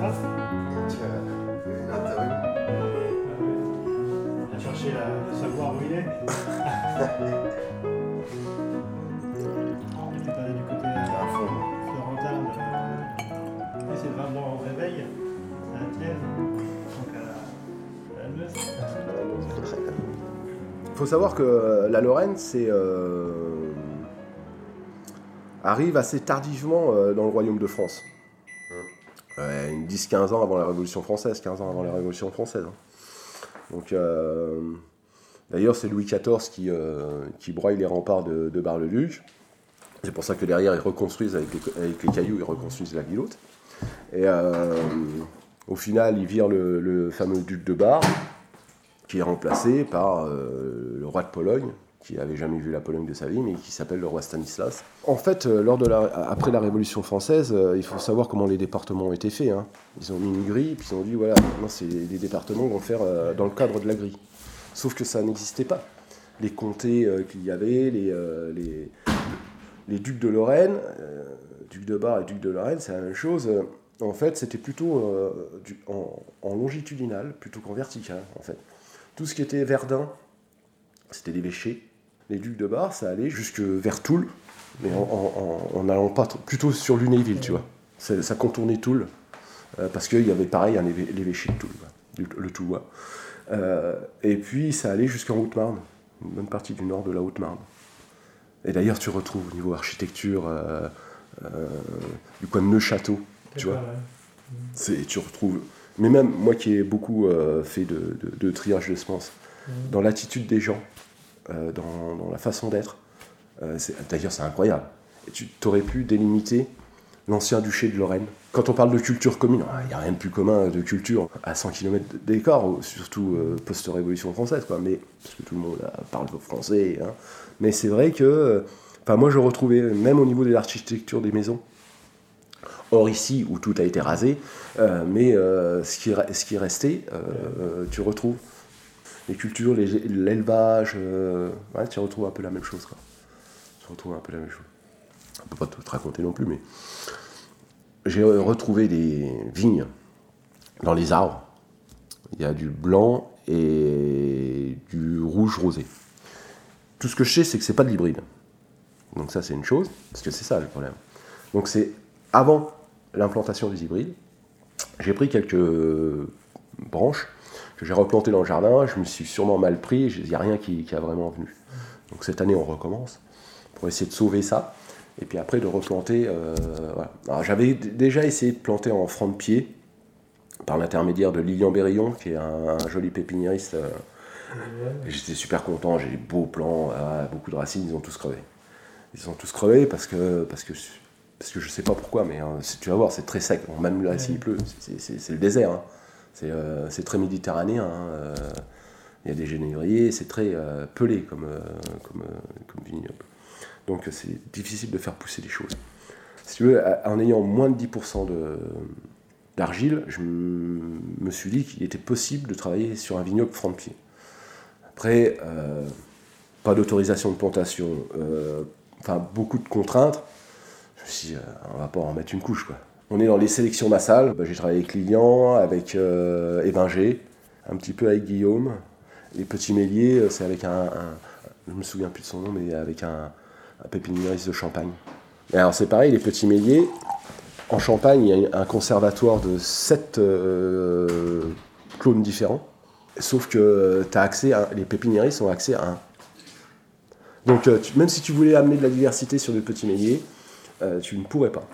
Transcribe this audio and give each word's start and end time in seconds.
On 0.00 0.04
va 4.52 4.58
chercher 4.58 4.92
à 4.92 5.34
savoir 5.34 5.74
où 5.74 5.78
il 5.84 5.92
est. 5.92 6.04
Tu 10.20 10.30
parlais 10.30 10.52
du 10.52 10.62
côté 10.62 10.86
euh, 10.86 10.96
florentin. 11.84 12.36
Et 13.80 13.96
c'est 13.96 14.08
vraiment 14.08 14.46
au 14.54 14.58
réveil. 14.64 14.96
À 15.74 15.76
la 15.80 15.86
tienne. 15.98 16.22
Donc 16.46 17.12
à 17.14 17.20
la, 17.24 17.34
à 18.18 18.22
la 18.22 18.28
Meuse. 18.36 18.54
Il 20.84 20.96
faut 20.96 21.06
savoir 21.06 21.34
que 21.34 21.42
euh, 21.42 21.88
la 21.88 22.00
Lorraine, 22.00 22.36
c'est 22.36 22.66
euh, 22.68 23.72
arrive 25.62 25.96
assez 25.96 26.20
tardivement 26.20 26.92
euh, 26.92 27.14
dans 27.14 27.24
le 27.24 27.30
royaume 27.30 27.58
de 27.58 27.66
France. 27.66 28.02
Ouais, 29.88 29.94
une 29.94 29.96
10-15 29.96 30.32
ans 30.34 30.42
avant 30.42 30.58
la 30.58 30.66
Révolution 30.66 31.02
française, 31.02 31.40
15 31.40 31.60
ans 31.60 31.70
avant 31.70 31.82
la 31.82 31.92
Révolution 31.92 32.30
française. 32.30 32.64
hein. 32.66 33.82
Euh, 33.92 34.72
d'ailleurs, 35.50 35.76
c'est 35.76 35.88
Louis 35.88 36.04
XIV 36.04 36.50
qui, 36.50 36.70
euh, 36.70 37.26
qui 37.38 37.52
broye 37.52 37.74
les 37.74 37.86
remparts 37.86 38.24
de, 38.24 38.60
Bar-le-Duc. 38.60 39.22
C'est 40.04 40.12
pour 40.12 40.24
ça 40.24 40.34
que 40.34 40.46
derrière, 40.46 40.74
ils 40.74 40.80
reconstruisent 40.80 41.36
avec 41.36 41.48
les, 41.76 42.12
cailloux, 42.12 42.36
ils 42.38 42.44
reconstruisent 42.44 42.94
la 42.94 43.02
haute. 43.18 43.38
Et 44.12 44.26
euh, 44.26 44.74
au 45.66 45.76
final, 45.76 46.18
ils 46.18 46.26
virent 46.26 46.48
le, 46.48 46.80
le 46.80 47.10
fameux 47.10 47.40
duc 47.40 47.64
de 47.64 47.74
Bar, 47.74 48.00
qui 49.08 49.18
est 49.18 49.22
remplacé 49.22 49.84
par 49.84 50.26
le 50.26 51.04
roi 51.04 51.22
de 51.22 51.28
Pologne, 51.28 51.70
qui 52.00 52.14
n'avait 52.14 52.36
jamais 52.36 52.58
vu 52.58 52.70
la 52.70 52.80
Pologne 52.80 53.06
de 53.06 53.12
sa 53.12 53.26
vie, 53.26 53.40
mais 53.40 53.54
qui 53.54 53.72
s'appelle 53.72 54.00
le 54.00 54.06
roi 54.06 54.22
Stanislas. 54.22 54.84
En 55.04 55.16
fait, 55.16 55.46
euh, 55.46 55.64
après 56.14 56.50
la 56.50 56.60
Révolution 56.60 57.02
française, 57.02 57.52
euh, 57.52 57.76
il 57.76 57.82
faut 57.82 57.98
savoir 57.98 58.28
comment 58.28 58.46
les 58.46 58.56
départements 58.56 59.08
ont 59.08 59.12
été 59.12 59.30
faits. 59.30 59.50
hein. 59.50 59.66
Ils 60.00 60.12
ont 60.12 60.18
mis 60.18 60.28
une 60.28 60.46
grille, 60.46 60.74
puis 60.76 60.88
ils 60.90 60.94
ont 60.94 61.02
dit 61.02 61.14
voilà, 61.14 61.34
maintenant 61.34 61.68
c'est 61.68 61.86
les 61.86 62.18
départements 62.18 62.66
vont 62.66 62.78
faire 62.78 63.00
euh, 63.02 63.34
dans 63.34 63.44
le 63.44 63.50
cadre 63.50 63.80
de 63.80 63.88
la 63.88 63.94
grille. 63.94 64.16
Sauf 64.74 64.94
que 64.94 65.04
ça 65.04 65.22
n'existait 65.22 65.64
pas. 65.64 65.82
Les 66.40 66.50
comtés 66.50 67.08
qu'il 67.28 67.44
y 67.44 67.50
avait, 67.50 67.90
les, 67.90 68.90
ducs 69.88 70.20
de 70.20 70.28
Lorraine, 70.28 70.76
duc 71.68 71.84
de 71.84 71.96
Bar 71.96 72.20
et 72.20 72.24
duc 72.24 72.38
de 72.38 72.50
Lorraine, 72.50 72.78
c'est 72.78 72.92
la 72.92 73.00
même 73.00 73.14
chose. 73.14 73.50
En 74.00 74.12
fait, 74.12 74.36
c'était 74.36 74.56
plutôt 74.56 75.02
en, 75.88 76.54
longitudinal 76.54 77.34
plutôt 77.40 77.58
qu'en 77.58 77.72
vertical, 77.72 78.22
en 78.38 78.42
fait. 78.42 78.56
Tout 79.16 79.26
ce 79.26 79.34
qui 79.34 79.42
était 79.42 79.64
Verdun, 79.64 80.08
c'était 81.10 81.32
l'évêché. 81.32 81.87
Les 82.30 82.38
ducs 82.38 82.56
de 82.56 82.66
Bar, 82.66 82.92
ça 82.92 83.08
allait 83.10 83.30
jusque 83.30 83.60
vers 83.60 84.02
Toul, 84.02 84.28
mais 84.82 84.90
en, 84.92 84.98
en- 85.00 85.70
en- 85.74 85.78
en 85.80 85.88
allant 85.88 86.08
pas 86.08 86.26
plutôt 86.46 86.72
sur 86.72 86.96
Lunéville, 86.96 87.40
tu 87.40 87.52
vois. 87.52 87.64
Ça, 87.98 88.34
contournait 88.34 88.76
Toul, 88.76 89.06
euh, 89.78 89.88
parce 89.92 90.08
qu'il 90.08 90.26
y 90.26 90.30
avait 90.30 90.44
pareil 90.46 90.76
un 90.78 90.84
évê- 90.84 91.10
l'évêché 91.14 91.50
de 91.52 91.58
Toul, 91.58 91.70
du- 92.16 92.28
le 92.36 92.50
Toulois. 92.50 92.88
Euh, 93.50 93.94
et 94.22 94.36
puis 94.36 94.72
ça 94.74 94.92
allait 94.92 95.08
jusqu'en 95.08 95.36
Haute-Marne, 95.38 95.78
une 96.22 96.30
bonne 96.30 96.46
partie 96.48 96.74
du 96.74 96.84
nord 96.84 97.02
de 97.02 97.12
la 97.12 97.20
Haute-Marne. 97.22 97.56
Et 98.66 98.72
d'ailleurs, 98.72 98.98
tu 98.98 99.08
retrouves 99.08 99.48
au 99.50 99.54
niveau 99.54 99.72
architecture 99.72 100.46
euh, 100.48 100.88
du 102.40 102.46
coin 102.46 102.60
de 102.60 102.66
Neufchâteau, 102.66 103.20
tu 103.56 103.66
vois. 103.68 103.80
C'est, 104.74 105.06
tu 105.06 105.18
retrouves. 105.18 105.60
Mais 105.98 106.08
même 106.10 106.28
moi 106.30 106.54
qui 106.54 106.74
ai 106.74 106.82
beaucoup 106.82 107.26
fait 107.64 107.84
de, 107.84 108.16
de- 108.22 108.32
de 108.38 108.50
triage 108.50 108.88
de 108.90 108.94
semences, 108.94 109.32
Mhm. 109.66 109.74
dans 109.92 110.00
l'attitude 110.02 110.46
des 110.46 110.60
gens, 110.60 110.80
euh, 111.50 111.72
dans, 111.72 112.30
la 112.30 112.38
façon 112.38 112.68
d'être, 112.68 112.96
euh, 113.62 113.78
d'ailleurs 114.08 114.32
c'est 114.32 114.42
incroyable. 114.42 114.84
Tu 115.32 115.46
t'aurais 115.46 115.80
pu 115.80 116.04
délimiter 116.04 116.66
l'ancien 117.28 117.60
duché 117.60 117.88
de 117.88 117.98
Lorraine. 117.98 118.26
Quand 118.52 118.68
on 118.68 118.72
parle 118.72 118.90
de 118.90 118.98
culture 118.98 119.38
commune, 119.38 119.64
ah, 119.70 119.80
il 119.84 119.88
n'y 119.88 119.94
a 119.94 119.98
rien 119.98 120.12
de 120.12 120.16
plus 120.16 120.30
commun 120.30 120.68
de 120.68 120.80
culture 120.80 121.28
à 121.42 121.54
100 121.54 121.70
km 121.70 122.04
d'écart, 122.26 122.64
surtout 122.80 123.36
euh, 123.36 123.56
post-révolution 123.64 124.32
française, 124.32 124.64
quoi. 124.66 124.78
Mais, 124.82 124.98
parce 125.22 125.34
que 125.34 125.42
tout 125.42 125.54
le 125.54 125.60
monde 125.60 125.78
euh, 125.82 125.88
parle 126.10 126.26
français. 126.40 126.98
hein. 127.02 127.10
Mais 127.60 127.72
c'est 127.72 127.88
vrai 127.88 128.10
que, 128.12 128.64
moi 129.08 129.30
je 129.30 129.38
retrouvais, 129.38 129.80
même 129.80 130.18
au 130.18 130.26
niveau 130.26 130.44
de 130.44 130.50
l'architecture 130.50 131.20
des 131.20 131.32
maisons, 131.32 131.60
Or 132.90 133.10
ici, 133.10 133.46
où 133.48 133.58
tout 133.58 133.74
a 133.76 133.82
été 133.82 134.00
rasé, 134.00 134.38
mais 134.78 135.32
ce, 135.32 135.98
qui, 135.98 136.14
ce 136.32 136.44
qui 136.46 136.56
euh, 136.56 137.84
tu 137.90 138.00
retrouves 138.00 138.36
les 139.28 139.34
cultures, 139.34 139.74
l'élevage, 139.74 140.92
euh, 140.96 141.50
tu 141.90 142.00
retrouves 142.00 142.26
un 142.26 142.30
peu 142.30 142.42
la 142.42 142.50
même 142.50 142.64
chose. 142.64 142.86
Quoi. 142.86 142.96
Tu 143.80 143.86
retrouves 143.86 144.14
un 144.14 144.20
peu 144.20 144.32
la 144.32 144.38
même 144.38 144.50
chose. 144.50 144.64
On 145.44 145.48
peut 145.48 145.56
pas 145.56 145.66
tout 145.66 145.82
te 145.82 145.90
raconter 145.90 146.22
non 146.22 146.32
plus, 146.32 146.46
mais 146.46 146.60
j'ai 148.06 148.24
retrouvé 148.24 148.88
des 148.88 149.30
vignes 149.54 149.86
dans 150.82 150.94
les 150.94 151.12
arbres. 151.12 151.44
Il 152.32 152.42
y 152.42 152.44
a 152.44 152.52
du 152.52 152.68
blanc 152.68 153.30
et 153.46 154.76
du 154.90 155.20
rouge 155.20 155.58
rosé. 155.58 155.86
Tout 156.98 157.08
ce 157.08 157.16
que 157.16 157.24
je 157.24 157.32
sais, 157.32 157.44
c'est 157.44 157.58
que 157.58 157.64
c'est 157.64 157.74
pas 157.74 157.84
de 157.84 157.90
l'hybride. 157.90 158.20
Donc 159.16 159.30
ça, 159.30 159.42
c'est 159.42 159.54
une 159.54 159.64
chose, 159.64 159.90
parce 160.10 160.22
que 160.22 160.30
c'est 160.30 160.44
ça 160.44 160.58
le 160.60 160.66
problème. 160.66 160.92
Donc 161.54 161.68
c'est 161.68 161.90
avant 162.32 162.72
l'implantation 163.14 163.68
des 163.68 163.84
hybrides, 163.84 164.12
j'ai 165.00 165.14
pris 165.14 165.28
quelques 165.28 165.56
branches 166.78 167.26
que 167.78 167.86
j'ai 167.86 167.94
replantées 167.94 168.30
dans 168.30 168.40
le 168.40 168.46
jardin. 168.46 168.86
Je 168.86 168.98
me 168.98 169.04
suis 169.04 169.24
sûrement 169.24 169.56
mal 169.56 169.80
pris, 169.80 170.06
il 170.18 170.28
n'y 170.28 170.34
a 170.34 170.38
rien 170.38 170.58
qui, 170.58 170.84
qui 170.84 170.94
a 170.94 171.00
vraiment 171.00 171.30
venu. 171.30 171.54
Donc 172.10 172.24
cette 172.24 172.40
année, 172.42 172.54
on 172.54 172.64
recommence 172.64 173.20
pour 173.74 173.88
essayer 173.88 174.06
de 174.10 174.14
sauver 174.14 174.42
ça. 174.42 174.74
Et 175.20 175.24
puis 175.24 175.38
après, 175.38 175.60
de 175.60 175.66
replanter. 175.66 176.26
euh, 176.28 176.54
voilà. 176.94 177.42
J'avais 177.42 177.74
déjà 177.74 178.24
essayé 178.24 178.52
de 178.52 178.58
planter 178.58 178.90
en 178.92 179.06
franc 179.06 179.28
de 179.28 179.34
pied 179.34 179.74
par 180.66 180.76
l'intermédiaire 180.78 181.32
de 181.32 181.40
Lilian 181.40 181.70
Berillon, 181.70 182.12
qui 182.12 182.30
est 182.30 182.36
un, 182.36 182.76
un 182.78 182.88
joli 182.88 183.10
pépiniériste. 183.10 183.74
euh, 183.74 183.88
J'étais 185.06 185.34
super 185.34 185.62
content, 185.64 185.98
j'ai 185.98 186.08
des 186.08 186.16
beaux 186.16 186.46
plants, 186.46 186.90
ah, 186.94 187.28
beaucoup 187.30 187.50
de 187.50 187.56
racines, 187.56 187.86
ils 187.88 187.94
ont 187.94 188.00
tous 188.00 188.16
crevé. 188.16 188.38
Ils 189.14 189.28
ont 189.28 189.32
tous 189.34 189.52
crevé 189.52 189.86
parce 189.86 190.06
que, 190.06 190.44
parce 190.44 190.64
que, 190.64 190.72
parce 191.38 191.50
que 191.52 191.60
je 191.60 191.68
sais 191.68 191.82
pas 191.82 191.94
pourquoi, 191.94 192.24
mais 192.24 192.38
hein, 192.38 192.58
tu 192.80 192.90
vas 192.90 192.96
voir, 192.96 193.12
c'est 193.12 193.26
très 193.26 193.40
sec. 193.40 193.60
Même 193.80 194.02
là, 194.02 194.18
s'il 194.18 194.38
pleut, 194.38 194.56
c'est 194.78 195.30
le 195.30 195.38
désert. 195.38 195.70
hein. 195.70 195.82
C'est 196.38 196.52
euh, 196.52 196.88
c'est 196.88 197.02
très 197.02 197.18
méditerranéen. 197.18 197.84
hein, 197.84 198.08
euh, 198.12 198.34
Il 199.24 199.28
y 199.28 199.32
a 199.32 199.34
des 199.34 199.46
genévriers, 199.46 200.12
c'est 200.12 200.28
très 200.28 200.54
euh, 200.54 200.86
pelé 200.94 201.22
comme, 201.22 201.48
vignoble. 202.86 203.24
Donc 203.88 204.06
c'est 204.12 204.52
difficile 204.52 204.90
de 204.90 204.98
faire 204.98 205.14
pousser 205.14 205.42
les 205.42 205.48
choses. 205.48 205.72
Si 206.44 206.56
tu 206.56 206.64
veux, 206.64 206.82
en 207.04 207.18
ayant 207.18 207.40
moins 207.40 207.68
de 207.70 207.76
10% 207.76 208.24
de- 208.26 208.58
d'argile, 209.56 210.04
je 210.06 210.20
me 210.20 211.30
suis 211.30 211.50
dit 211.50 211.64
qu'il 211.64 211.82
était 211.82 211.98
possible 211.98 212.48
de 212.48 212.54
travailler 212.54 212.94
sur 212.94 213.18
un 213.18 213.22
vignoble 213.22 213.52
franc 213.52 213.70
de 213.70 213.76
pied. 213.76 213.96
Après, 214.88 215.38
pas 216.62 216.74
d'autorisation 216.74 217.30
de 217.32 217.36
plantation, 217.36 217.88
enfin 219.00 219.18
beaucoup 219.34 219.58
de 219.58 219.68
contraintes. 219.68 220.22
Je 220.96 221.02
me 221.02 221.08
suis 221.08 221.28
dit, 221.28 221.36
on 221.74 221.78
va 221.78 221.88
pas 221.88 222.00
en 222.00 222.12
mettre 222.14 222.32
une 222.34 222.40
couche. 222.40 222.64
Quoi. 222.64 222.76
On 223.10 223.20
est 223.20 223.26
dans 223.26 223.36
les 223.36 223.48
sélections 223.48 223.88
massales. 223.88 224.34
Bah, 224.34 224.44
J'ai 224.44 224.54
travaillé 224.54 224.78
avec 224.80 224.94
Lilian, 224.94 225.54
avec 225.54 225.94
euh, 225.94 226.62
Évinger, 226.64 227.20
un 227.70 227.76
petit 227.76 227.92
peu 227.92 228.08
avec 228.08 228.24
Guillaume. 228.24 228.72
Les 229.34 229.44
petits 229.44 229.72
méliers, 229.72 230.18
euh, 230.18 230.30
c'est 230.30 230.44
avec 230.44 230.64
un, 230.64 230.84
un- 230.86 231.16
Je 231.68 231.72
me 231.72 231.82
souviens 231.82 232.08
plus 232.08 232.22
de 232.22 232.26
son 232.26 232.40
nom, 232.40 232.52
mais 232.52 232.74
avec 232.74 233.02
un, 233.02 233.30
pépiniériste 233.90 234.48
de 234.48 234.52
Champagne. 234.52 234.90
Et 235.52 235.56
alors 235.56 235.72
c'est 235.72 235.86
pareil, 235.86 236.10
les 236.12 236.18
petits 236.18 236.46
méliers. 236.46 236.86
En 237.70 237.78
Champagne, 237.78 238.26
il 238.26 238.38
y 238.40 238.46
a 238.46 238.58
un 238.58 238.64
conservatoire 238.64 239.40
de 239.40 239.58
sept 239.58 240.18
euh, 240.18 241.42
clones 241.98 242.22
différents. 242.22 242.66
Sauf 243.18 243.48
que 243.48 244.04
as 244.14 244.22
accès 244.22 244.52
à, 244.52 244.68
les 244.74 244.84
pépiniéristes 244.84 245.40
ont 245.42 245.48
accès 245.50 245.74
à 245.74 245.84
un. 245.84 245.98
Donc 247.46 247.66
euh, 247.68 247.78
même 247.96 248.08
si 248.08 248.20
tu 248.20 248.32
voulais 248.32 248.54
amener 248.54 248.76
de 248.76 248.82
la 248.82 248.88
diversité 248.90 249.38
sur 249.38 249.52
des 249.52 249.60
petits 249.60 249.86
méliers, 249.86 250.20
euh, 250.82 251.00
tu 251.00 251.16
ne 251.18 251.24
pourrais 251.24 251.50
pas. 251.50 251.66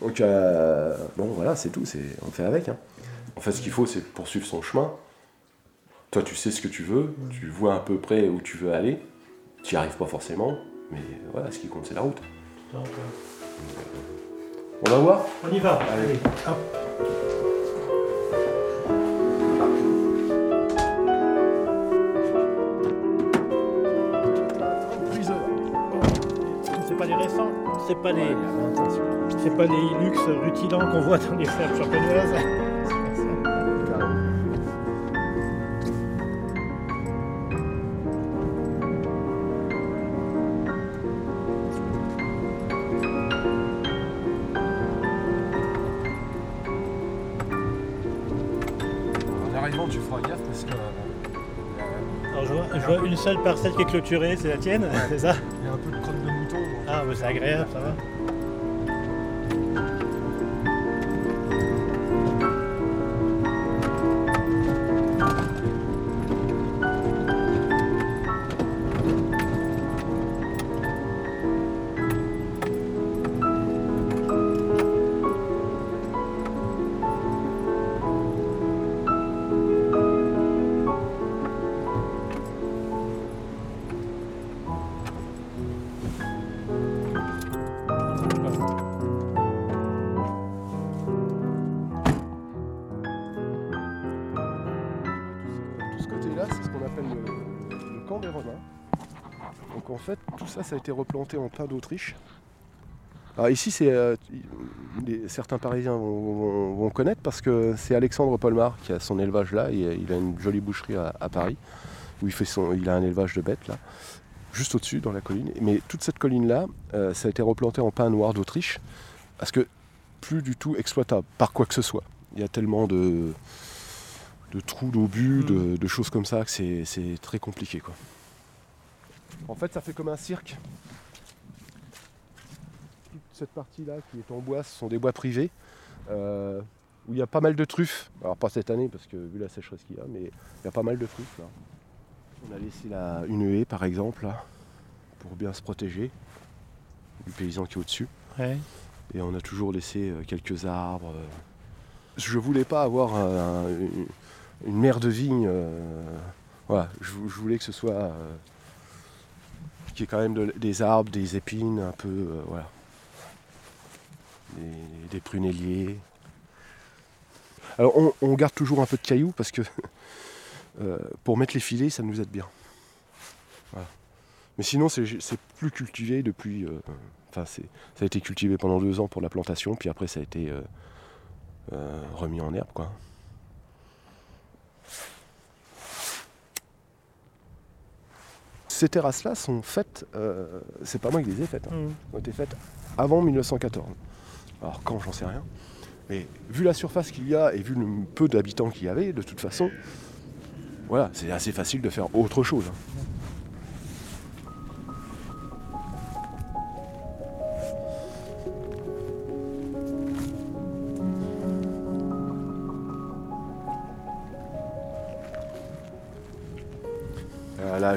Donc 0.00 0.20
euh, 0.20 0.96
bon 1.16 1.26
voilà, 1.26 1.54
c'est 1.56 1.70
tout, 1.70 1.84
c'est, 1.84 2.00
on 2.26 2.30
fait 2.30 2.44
avec. 2.44 2.68
hein. 2.68 2.76
En 3.36 3.40
fait, 3.40 3.52
ce 3.52 3.60
qu'il 3.60 3.72
faut, 3.72 3.86
c'est 3.86 4.04
poursuivre 4.04 4.46
son 4.46 4.62
chemin. 4.62 4.92
Toi, 6.10 6.22
tu 6.22 6.34
sais 6.36 6.50
ce 6.50 6.60
que 6.60 6.68
tu 6.68 6.82
veux, 6.82 7.14
tu 7.30 7.48
vois 7.48 7.74
à 7.74 7.80
peu 7.80 7.96
près 7.98 8.28
où 8.28 8.40
tu 8.40 8.56
veux 8.56 8.72
aller. 8.72 8.98
Tu 9.64 9.74
n'y 9.74 9.78
arrives 9.78 9.96
pas 9.96 10.06
forcément, 10.06 10.56
mais 10.90 11.00
voilà, 11.32 11.50
ce 11.50 11.58
qui 11.58 11.68
compte, 11.68 11.86
c'est 11.86 11.94
la 11.94 12.02
route. 12.02 12.18
Euh, 12.74 12.78
On 14.86 14.90
va 14.90 14.98
voir 14.98 15.24
on 15.42 15.54
y 15.54 15.58
va. 15.58 15.78
Allez, 15.92 16.18
hop. 16.46 17.33
c'est 27.86 28.00
pas 28.00 28.12
des, 28.12 28.36
c'est 29.42 29.56
pas 29.56 29.66
des 29.66 29.74
luxes 30.00 30.28
rutilants 30.42 30.90
qu'on 30.90 31.00
voit 31.02 31.18
dans 31.18 31.36
les 31.36 31.44
fermes 31.44 31.76
champenoises. 31.76 32.34
Euh, 52.36 52.42
je 52.46 52.52
vois, 52.52 52.66
je 52.74 52.86
vois 52.86 53.06
une 53.06 53.16
seule 53.16 53.42
parcelle 53.42 53.72
qui 53.72 53.82
est 53.82 53.86
clôturée, 53.86 54.36
c'est 54.36 54.48
la 54.48 54.56
tienne, 54.58 54.86
c'est 55.08 55.18
ça? 55.18 55.34
Il 55.60 55.66
y 55.66 55.68
a 55.68 55.72
un 55.72 55.76
peu 55.76 55.90
de 55.90 56.23
bah, 57.06 57.12
c'est 57.14 57.24
agréable, 57.26 57.68
ça 57.72 57.80
va? 57.80 57.94
En 99.94 99.98
fait, 99.98 100.18
tout 100.36 100.46
ça, 100.46 100.62
ça 100.62 100.74
a 100.74 100.78
été 100.78 100.90
replanté 100.92 101.36
en 101.36 101.48
pin 101.48 101.64
d'Autriche. 101.66 102.14
Alors 103.36 103.50
ici, 103.50 103.70
c'est 103.70 103.90
euh, 103.90 104.16
certains 105.28 105.58
Parisiens 105.58 105.96
vont, 105.96 106.34
vont- 106.34 106.74
vont 106.74 106.90
connaître 106.90 107.20
parce 107.20 107.40
que 107.40 107.74
c'est 107.76 107.94
Alexandre 107.94 108.36
Polmar 108.38 108.76
qui 108.82 108.92
a 108.92 109.00
son 109.00 109.18
élevage 109.18 109.52
là. 109.52 109.70
Il, 109.70 109.80
il 110.02 110.12
a 110.12 110.16
une 110.16 110.38
jolie 110.38 110.60
boucherie 110.60 110.94
à, 110.96 111.14
à 111.20 111.28
Paris 111.28 111.56
où 112.22 112.26
il, 112.28 112.32
fait 112.32 112.44
son, 112.44 112.72
il 112.72 112.88
a 112.88 112.94
un 112.94 113.02
élevage 113.02 113.34
de 113.34 113.40
bêtes 113.40 113.66
là, 113.66 113.76
juste 114.52 114.74
au-dessus 114.76 115.00
dans 115.00 115.10
la 115.12 115.20
colline. 115.20 115.50
Mais 115.60 115.80
toute 115.88 116.02
cette 116.04 116.18
colline-là, 116.18 116.66
euh, 116.94 117.12
ça 117.12 117.26
a 117.26 117.30
été 117.30 117.42
replanté 117.42 117.80
en 117.80 117.90
pin 117.90 118.08
noir 118.08 118.34
d'Autriche 118.34 118.78
parce 119.38 119.50
que 119.50 119.66
plus 120.20 120.40
du 120.42 120.54
tout 120.54 120.76
exploitable 120.76 121.26
par 121.38 121.52
quoi 121.52 121.66
que 121.66 121.74
ce 121.74 121.82
soit. 121.82 122.04
Il 122.36 122.40
y 122.40 122.44
a 122.44 122.48
tellement 122.48 122.86
de, 122.86 123.32
de 124.52 124.60
trous 124.60 124.90
d'obus, 124.90 125.42
de, 125.44 125.76
de 125.76 125.86
choses 125.88 126.08
comme 126.08 126.24
ça 126.24 126.44
que 126.44 126.50
c'est 126.50 126.84
c'est 126.84 127.18
très 127.20 127.40
compliqué 127.40 127.80
quoi. 127.80 127.94
En 129.48 129.54
fait, 129.54 129.72
ça 129.72 129.80
fait 129.80 129.92
comme 129.92 130.08
un 130.08 130.16
cirque. 130.16 130.56
Toute 133.12 133.20
cette 133.32 133.50
partie-là 133.50 133.94
qui 134.10 134.18
est 134.18 134.30
en 134.32 134.38
bois, 134.38 134.62
ce 134.62 134.76
sont 134.78 134.88
des 134.88 134.98
bois 134.98 135.12
privés 135.12 135.50
euh, 136.10 136.60
où 137.08 137.12
il 137.12 137.18
y 137.18 137.22
a 137.22 137.26
pas 137.26 137.40
mal 137.40 137.54
de 137.54 137.64
truffes. 137.64 138.10
Alors 138.22 138.36
pas 138.36 138.48
cette 138.48 138.70
année 138.70 138.88
parce 138.88 139.06
que 139.06 139.16
vu 139.16 139.38
la 139.38 139.48
sécheresse 139.48 139.82
qu'il 139.84 139.96
y 139.96 140.00
a, 140.00 140.04
mais 140.08 140.20
il 140.22 140.64
y 140.64 140.68
a 140.68 140.72
pas 140.72 140.82
mal 140.82 140.98
de 140.98 141.06
truffes 141.06 141.38
là. 141.38 141.44
On 142.50 142.54
a 142.54 142.58
laissé 142.58 142.88
la, 142.90 143.22
une 143.28 143.42
haie 143.42 143.64
par 143.64 143.84
exemple 143.84 144.24
là 144.24 144.44
pour 145.20 145.34
bien 145.36 145.52
se 145.52 145.62
protéger 145.62 146.10
du 147.26 147.32
paysan 147.32 147.64
qui 147.64 147.74
est 147.74 147.80
au-dessus. 147.80 148.08
Ouais. 148.38 148.58
Et 149.14 149.20
on 149.22 149.34
a 149.34 149.40
toujours 149.40 149.72
laissé 149.72 150.10
euh, 150.10 150.22
quelques 150.26 150.64
arbres. 150.66 151.12
euh. 151.14 151.24
Je 152.16 152.38
voulais 152.38 152.64
pas 152.64 152.82
avoir 152.82 153.14
un- 153.14 153.68
une, 153.68 154.06
une 154.66 154.76
mer 154.78 155.00
de 155.00 155.08
vigne. 155.08 155.46
euh, 155.48 156.16
voilà, 156.68 156.88
je 157.00 157.12
voulais 157.12 157.58
que 157.58 157.64
ce 157.64 157.72
soit. 157.72 158.12
Y 160.00 160.04
ait 160.04 160.06
quand 160.06 160.18
même 160.18 160.34
de- 160.34 160.52
des 160.56 160.82
arbres, 160.82 161.10
des 161.10 161.36
épines, 161.36 161.80
un 161.80 161.92
peu. 161.92 162.08
euh. 162.08 162.60
Des, 165.10 165.20
prunelliers. 165.20 165.98
Alors 167.78 167.96
on, 168.20 168.34
garde 168.34 168.54
toujours 168.54 168.80
un 168.80 168.86
peu 168.86 168.96
de 168.96 169.02
cailloux 169.02 169.32
parce 169.36 169.50
que 169.50 169.62
euh, 170.80 170.98
pour 171.24 171.36
mettre 171.36 171.54
les 171.54 171.60
filets, 171.60 171.90
ça 171.90 172.02
nous 172.02 172.20
aide 172.20 172.28
bien. 172.30 172.46
Mais 174.56 174.62
sinon, 174.62 174.88
c'est 174.88 175.04
plus 175.58 175.70
cultivé 175.72 176.22
depuis. 176.22 176.64
euh, 176.64 176.78
Enfin, 177.30 177.44
ça 177.46 177.62
a 178.02 178.04
été 178.04 178.20
cultivé 178.20 178.56
pendant 178.56 178.78
deux 178.78 179.00
ans 179.00 179.08
pour 179.08 179.20
la 179.20 179.28
plantation, 179.28 179.74
puis 179.74 179.88
après 179.88 180.06
ça 180.06 180.20
a 180.20 180.22
été 180.22 180.52
remis 182.14 182.40
en 182.40 182.54
herbe. 182.54 182.68
Quoi. 182.72 182.92
Ces 188.74 188.88
terrasses-là 188.88 189.36
sont 189.36 189.62
faites, 189.62 190.04
euh, 190.16 190.60
c'est 190.82 191.00
pas 191.00 191.08
moi 191.08 191.22
qui 191.22 191.30
les 191.30 191.42
ai 191.42 191.46
faites, 191.46 191.68
hein, 191.68 191.76
Mhm. 191.76 191.94
ont 192.12 192.18
été 192.18 192.32
faites 192.32 192.56
avant 192.98 193.22
1914. 193.22 193.86
Alors 194.60 194.80
quand, 194.82 194.98
j'en 194.98 195.12
sais 195.12 195.24
rien. 195.26 195.44
Mais 196.10 196.26
vu 196.50 196.64
la 196.64 196.74
surface 196.74 197.12
qu'il 197.12 197.28
y 197.28 197.36
a 197.36 197.54
et 197.54 197.58
vu 197.62 197.74
le 197.74 197.86
peu 198.16 198.26
d'habitants 198.26 198.70
qu'il 198.70 198.86
y 198.86 198.88
avait, 198.88 199.12
de 199.12 199.22
toute 199.22 199.40
façon, 199.40 199.70
voilà, 200.88 201.08
c'est 201.12 201.30
assez 201.30 201.52
facile 201.52 201.82
de 201.82 201.88
faire 201.88 202.12
autre 202.16 202.42
chose. 202.42 202.64
hein. 202.68 203.03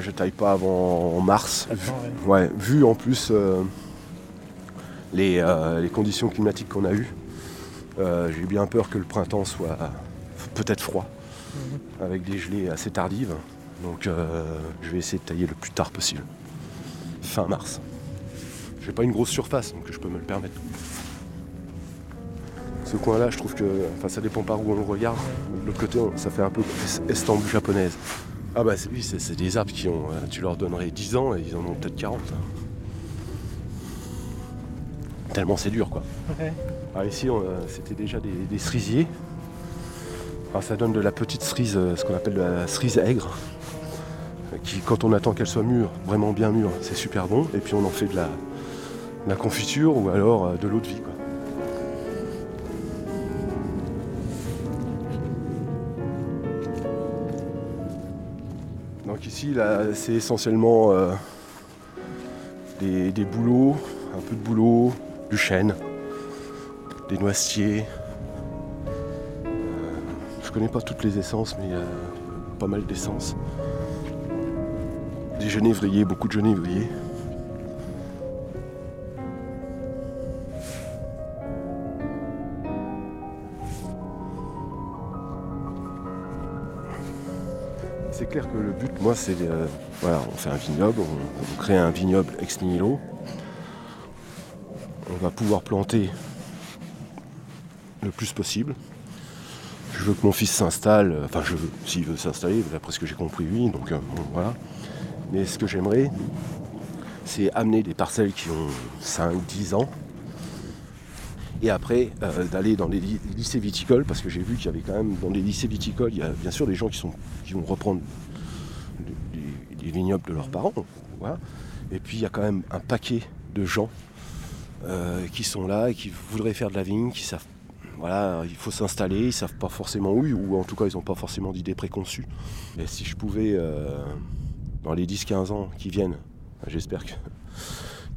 Je 0.08 0.12
taille 0.12 0.30
pas 0.30 0.52
avant 0.52 1.20
mars. 1.20 1.68
Ouais. 2.26 2.50
Vu 2.58 2.82
en 2.82 2.94
plus 2.94 3.28
euh, 3.30 3.62
les, 5.12 5.38
euh, 5.38 5.80
les 5.80 5.90
conditions 5.90 6.28
climatiques 6.30 6.70
qu'on 6.70 6.86
a 6.86 6.92
eues, 6.92 7.12
euh, 7.98 8.32
j'ai 8.32 8.46
bien 8.46 8.66
peur 8.66 8.88
que 8.88 8.96
le 8.96 9.04
printemps 9.04 9.44
soit 9.44 9.76
peut-être 10.54 10.80
froid, 10.80 11.06
avec 12.00 12.22
des 12.24 12.38
gelées 12.38 12.70
assez 12.70 12.90
tardives. 12.90 13.34
Donc 13.82 14.08
je 14.82 14.90
vais 14.90 14.98
essayer 14.98 15.18
de 15.18 15.24
tailler 15.24 15.46
le 15.46 15.54
plus 15.54 15.70
tard 15.70 15.90
possible. 15.90 16.22
Fin 17.20 17.46
mars. 17.46 17.80
J'ai 18.80 18.92
pas 18.92 19.02
une 19.02 19.12
grosse 19.12 19.28
surface, 19.28 19.74
donc 19.74 19.84
je 19.90 19.98
peux 19.98 20.08
me 20.08 20.16
le 20.16 20.24
permettre. 20.24 20.58
Ce 22.86 22.96
coin-là, 22.96 23.28
je 23.28 23.36
trouve 23.36 23.54
que. 23.54 23.64
Enfin, 23.98 24.08
ça 24.08 24.22
dépend 24.22 24.42
par 24.42 24.58
où 24.60 24.72
on 24.72 24.74
le 24.74 24.80
regarde. 24.80 25.18
De 25.60 25.66
l'autre 25.66 25.78
côté, 25.78 25.98
ça 26.16 26.30
fait 26.30 26.40
un 26.40 26.48
peu 26.48 26.62
estampe 27.10 27.46
japonaise. 27.46 27.92
Ah 28.54 28.64
bah 28.64 28.72
oui, 28.92 29.02
c'est 29.02 29.36
des 29.36 29.56
arbres 29.56 29.72
qui 29.72 29.88
ont. 29.88 30.06
euh, 30.10 30.26
tu 30.30 30.40
leur 30.40 30.56
donnerais 30.56 30.90
10 30.90 31.16
ans 31.16 31.34
et 31.34 31.44
ils 31.46 31.54
en 31.54 31.60
ont 31.60 31.74
peut-être 31.74 31.96
40. 31.96 32.18
hein. 32.32 32.36
Tellement 35.32 35.56
c'est 35.56 35.70
dur 35.70 35.88
quoi. 35.90 36.02
Ouais. 36.40 36.52
Alors 36.94 37.06
ici, 37.06 37.28
euh, 37.28 37.60
c'était 37.68 37.94
déjà 37.94 38.18
des, 38.18 38.30
des 38.50 38.58
cerisiers. 38.58 39.06
Alors 40.50 40.62
ça 40.62 40.76
donne 40.76 40.92
de 40.92 41.00
la 41.00 41.12
petite 41.12 41.42
cerise, 41.42 41.74
euh, 41.76 41.94
ce 41.96 42.04
qu'on 42.04 42.14
appelle 42.14 42.36
la 42.36 42.66
cerise 42.66 42.98
aigre. 42.98 43.36
Qui, 44.64 44.78
quand 44.80 45.04
on 45.04 45.12
attend 45.12 45.32
qu'elle 45.34 45.46
soit 45.46 45.62
mûre, 45.62 45.90
vraiment 46.06 46.32
bien 46.32 46.50
mûre, 46.50 46.70
c'est 46.80 46.96
super 46.96 47.28
bon. 47.28 47.46
Et 47.54 47.58
puis 47.58 47.74
on 47.74 47.84
en 47.84 47.90
fait 47.90 48.06
de 48.06 48.16
la, 48.16 48.24
de 48.24 49.28
la 49.28 49.36
confiture 49.36 49.96
ou 49.96 50.08
alors 50.08 50.54
de 50.58 50.66
l'eau 50.66 50.80
de 50.80 50.86
vie. 50.86 51.00
Quoi. 51.00 51.12
C'est 59.94 60.14
essentiellement 60.14 60.92
euh, 60.92 61.12
des, 62.80 63.24
bouleaux, 63.24 63.76
un 64.16 64.20
peu 64.20 64.34
de 64.34 64.40
boulot, 64.40 64.92
du 65.30 65.36
chêne, 65.36 65.74
des 67.08 67.18
noisetiers. 67.18 67.84
Euh, 69.46 69.50
je 70.42 70.50
connais 70.50 70.68
pas 70.68 70.80
toutes 70.80 71.04
les 71.04 71.18
essences, 71.18 71.56
mais 71.60 71.72
a 71.72 71.82
pas 72.58 72.66
mal 72.66 72.84
d'essences. 72.84 73.36
Des 75.38 75.48
genévriers, 75.48 76.04
beaucoup 76.04 76.26
de 76.26 76.32
genévriers. 76.32 76.88
C'est 88.28 88.32
clair 88.32 88.52
que 88.52 88.58
le 88.58 88.72
but, 88.72 89.00
moi, 89.00 89.14
c'est 89.14 89.40
euh, 89.40 89.66
voilà, 90.02 90.20
on 90.30 90.36
fait 90.36 90.50
un 90.50 90.56
vignoble, 90.56 91.00
on, 91.00 91.56
crée 91.62 91.78
un 91.78 91.88
vignoble 91.88 92.34
ex 92.40 92.60
nihilo. 92.60 93.00
On 95.10 95.16
va 95.16 95.30
pouvoir 95.30 95.62
planter 95.62 96.10
le 98.02 98.10
plus 98.10 98.34
possible. 98.34 98.74
Je 99.94 100.04
veux 100.04 100.12
que 100.12 100.26
mon 100.26 100.32
fils 100.32 100.50
s'installe, 100.50 101.12
euh, 101.12 101.24
enfin 101.24 101.40
je 101.42 101.56
veux, 101.56 101.70
s'il 101.86 102.04
veut 102.04 102.18
s'installer, 102.18 102.62
d'après 102.70 102.92
ce 102.92 102.98
que 102.98 103.06
j'ai 103.06 103.14
compris, 103.14 103.46
oui, 103.50 103.70
donc 103.70 103.92
euh, 103.92 103.98
bon, 104.14 104.22
voilà. 104.34 104.52
Mais 105.32 105.46
ce 105.46 105.58
que 105.58 105.66
j'aimerais, 105.66 106.10
c'est 107.24 107.50
amener 107.54 107.82
des 107.82 107.94
parcelles 107.94 108.34
qui 108.34 108.50
ont 108.50 108.68
5-10 109.02 109.74
ans, 109.74 109.88
et 111.62 111.70
après 111.70 112.10
euh, 112.22 112.44
d'aller 112.44 112.76
dans 112.76 112.88
les 112.88 113.00
ly- 113.00 113.20
lycées 113.36 113.58
viticoles, 113.60 114.04
parce 114.04 114.20
que 114.20 114.28
j'ai 114.28 114.42
vu 114.42 114.56
qu'il 114.56 114.66
y 114.66 114.68
avait 114.68 114.80
quand 114.80 114.92
même 114.94 115.16
dans 115.20 115.30
les 115.30 115.40
lycées 115.40 115.66
viticoles, 115.68 116.12
il 116.12 116.18
y 116.18 116.22
a 116.22 116.30
bien 116.30 116.50
sûr 116.50 116.66
des 116.66 116.74
gens 116.74 116.88
qui, 116.88 116.98
sont, 116.98 117.12
qui 117.44 117.52
vont 117.54 117.62
reprendre 117.64 118.00
les, 119.06 119.40
les- 119.40 119.84
les 119.84 119.90
vignobles 119.90 120.24
de 120.28 120.34
leurs 120.34 120.48
parents. 120.50 120.72
Et 121.90 121.98
puis 122.00 122.18
il 122.18 122.20
y 122.20 122.26
a 122.26 122.28
quand 122.28 122.42
même 122.42 122.62
un 122.70 122.80
paquet 122.80 123.22
de 123.54 123.64
gens 123.64 123.88
euh, 124.84 125.26
qui 125.32 125.42
sont 125.42 125.66
là 125.66 125.88
et 125.90 125.94
qui 125.94 126.12
voudraient 126.30 126.54
faire 126.54 126.70
de 126.70 126.76
la 126.76 126.82
vigne, 126.84 127.10
qui 127.10 127.22
savent, 127.24 127.44
voilà, 127.98 128.42
il 128.44 128.54
faut 128.54 128.70
s'installer, 128.70 129.26
ils 129.28 129.32
savent 129.32 129.54
pas 129.54 129.68
forcément 129.68 130.12
où, 130.12 130.24
ou 130.24 130.56
en 130.60 130.64
tout 130.64 130.76
cas 130.76 130.86
ils 130.86 130.94
n'ont 130.94 131.02
pas 131.02 131.14
forcément 131.16 131.50
d'idées 131.52 131.74
préconçues. 131.74 132.26
Et 132.78 132.86
si 132.86 133.04
je 133.04 133.16
pouvais 133.16 133.54
euh, 133.54 134.04
dans 134.84 134.92
les 134.94 135.06
10-15 135.06 135.50
ans 135.50 135.70
qui 135.78 135.88
viennent, 135.90 136.16
j'espère 136.68 137.04
que, 137.04 137.12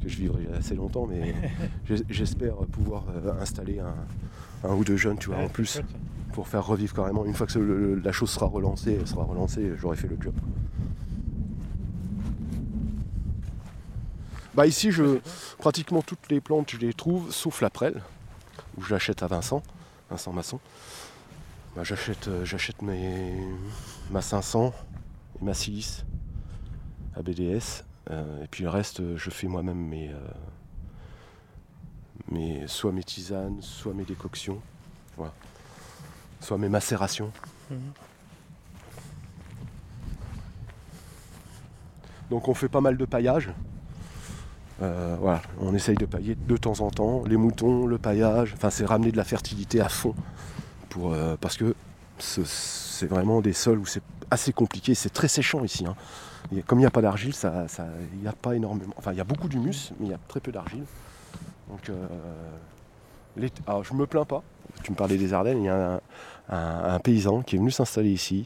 que 0.02 0.08
je 0.08 0.16
vivrai 0.16 0.46
assez 0.58 0.74
longtemps, 0.74 1.06
mais 1.06 1.34
j'es- 1.88 2.04
j'espère 2.10 2.54
pouvoir 2.70 3.04
euh, 3.10 3.40
installer 3.40 3.78
un, 3.80 3.94
un 4.68 4.74
ou 4.74 4.84
deux 4.84 4.96
jeunes, 4.96 5.18
tu 5.18 5.28
vois, 5.28 5.38
Ouais, 5.38 5.44
en 5.44 5.48
plus, 5.48 5.80
pour 6.32 6.48
faire 6.48 6.66
revivre 6.66 6.94
carrément. 6.94 7.24
Une 7.24 7.34
fois 7.34 7.46
que 7.46 7.58
le- 7.58 7.94
la 7.96 8.12
chose 8.12 8.30
sera 8.30 8.46
relancée, 8.46 8.98
sera 9.06 9.24
relancée, 9.24 9.72
j'aurai 9.78 9.96
fait 9.96 10.08
le 10.08 10.16
job. 10.20 10.34
Bah 14.54 14.66
ici, 14.66 14.90
je, 14.92 15.18
pratiquement 15.58 16.02
toutes 16.02 16.28
les 16.30 16.40
plantes, 16.40 16.70
je 16.72 16.76
les 16.76 16.92
trouve, 16.92 17.32
sauf 17.32 17.62
la 17.62 17.70
prêle, 17.70 18.02
où 18.76 18.82
j'achète 18.82 19.22
à 19.22 19.26
Vincent, 19.26 19.62
Vincent 20.10 20.32
Masson. 20.32 20.60
Bah, 21.74 21.84
j'achète, 21.84 22.28
euh, 22.28 22.44
j'achète 22.44 22.82
mes, 22.82 23.32
ma 24.10 24.20
500 24.20 24.74
et 25.40 25.44
ma 25.44 25.54
silice 25.54 26.04
à 27.16 27.22
BDS. 27.22 27.82
Euh, 28.10 28.42
et 28.44 28.46
puis 28.48 28.64
le 28.64 28.70
reste, 28.70 29.00
euh, 29.00 29.16
je 29.16 29.30
fais 29.30 29.46
moi-même 29.46 29.78
mes, 29.78 30.08
euh, 30.10 30.16
mes, 32.30 32.66
soit 32.66 32.92
mes 32.92 33.04
tisanes, 33.04 33.60
soit 33.62 33.94
mes 33.94 34.04
décoctions, 34.04 34.60
voilà. 35.16 35.32
soit 36.40 36.58
mes 36.58 36.68
macérations. 36.68 37.30
Mhm. 37.70 37.78
Donc 42.30 42.48
on 42.48 42.54
fait 42.54 42.68
pas 42.68 42.80
mal 42.80 42.96
de 42.96 43.04
paillage. 43.04 43.50
Euh, 44.80 45.16
voilà, 45.20 45.42
on 45.60 45.74
essaye 45.74 45.96
de 45.96 46.06
pailler 46.06 46.34
de 46.34 46.56
temps 46.56 46.80
en 46.80 46.90
temps. 46.90 47.22
Les 47.26 47.36
moutons, 47.36 47.86
le 47.86 47.98
paillage, 47.98 48.52
enfin 48.56 48.70
c'est 48.70 48.84
ramener 48.86 49.12
de 49.12 49.16
la 49.16 49.24
fertilité 49.24 49.80
à 49.80 49.88
fond. 49.88 50.14
Pour, 50.88 51.12
euh, 51.12 51.36
parce 51.40 51.56
que 51.56 51.74
ce- 52.18 52.44
c'est 53.02 53.08
vraiment 53.08 53.40
des 53.40 53.52
sols 53.52 53.80
où 53.80 53.84
c'est 53.86 54.02
assez 54.30 54.52
compliqué, 54.52 54.94
c'est 54.94 55.10
très 55.10 55.26
séchant 55.26 55.64
ici. 55.64 55.84
hein. 55.84 55.96
Comme 56.68 56.78
il 56.78 56.82
n'y 56.82 56.86
a 56.86 56.90
pas 56.90 57.02
d'argile, 57.02 57.34
ça, 57.34 57.66
ça- 57.66 57.88
il 58.14 58.20
n'y 58.20 58.28
a 58.28 58.32
pas 58.32 58.54
énormément. 58.54 58.94
Enfin 58.96 59.10
il 59.10 59.18
y 59.18 59.20
a 59.20 59.24
beaucoup 59.24 59.48
d'humus, 59.48 59.92
mais 59.98 60.06
il 60.06 60.10
y 60.12 60.14
a 60.14 60.20
très 60.28 60.38
peu 60.38 60.52
d'argile. 60.52 60.84
Donc 61.68 61.90
euh, 61.90 62.06
alors, 63.66 63.82
je 63.82 63.92
me 63.94 64.06
plains 64.06 64.24
pas. 64.24 64.44
Tu 64.84 64.92
me 64.92 64.96
parlais 64.96 65.16
des 65.16 65.32
Ardennes, 65.32 65.62
il 65.62 65.64
y 65.64 65.68
a 65.68 66.00
un, 66.48 66.98
paysan 67.00 67.42
qui 67.42 67.56
est 67.56 67.58
venu 67.58 67.72
s'installer 67.72 68.10
ici. 68.10 68.44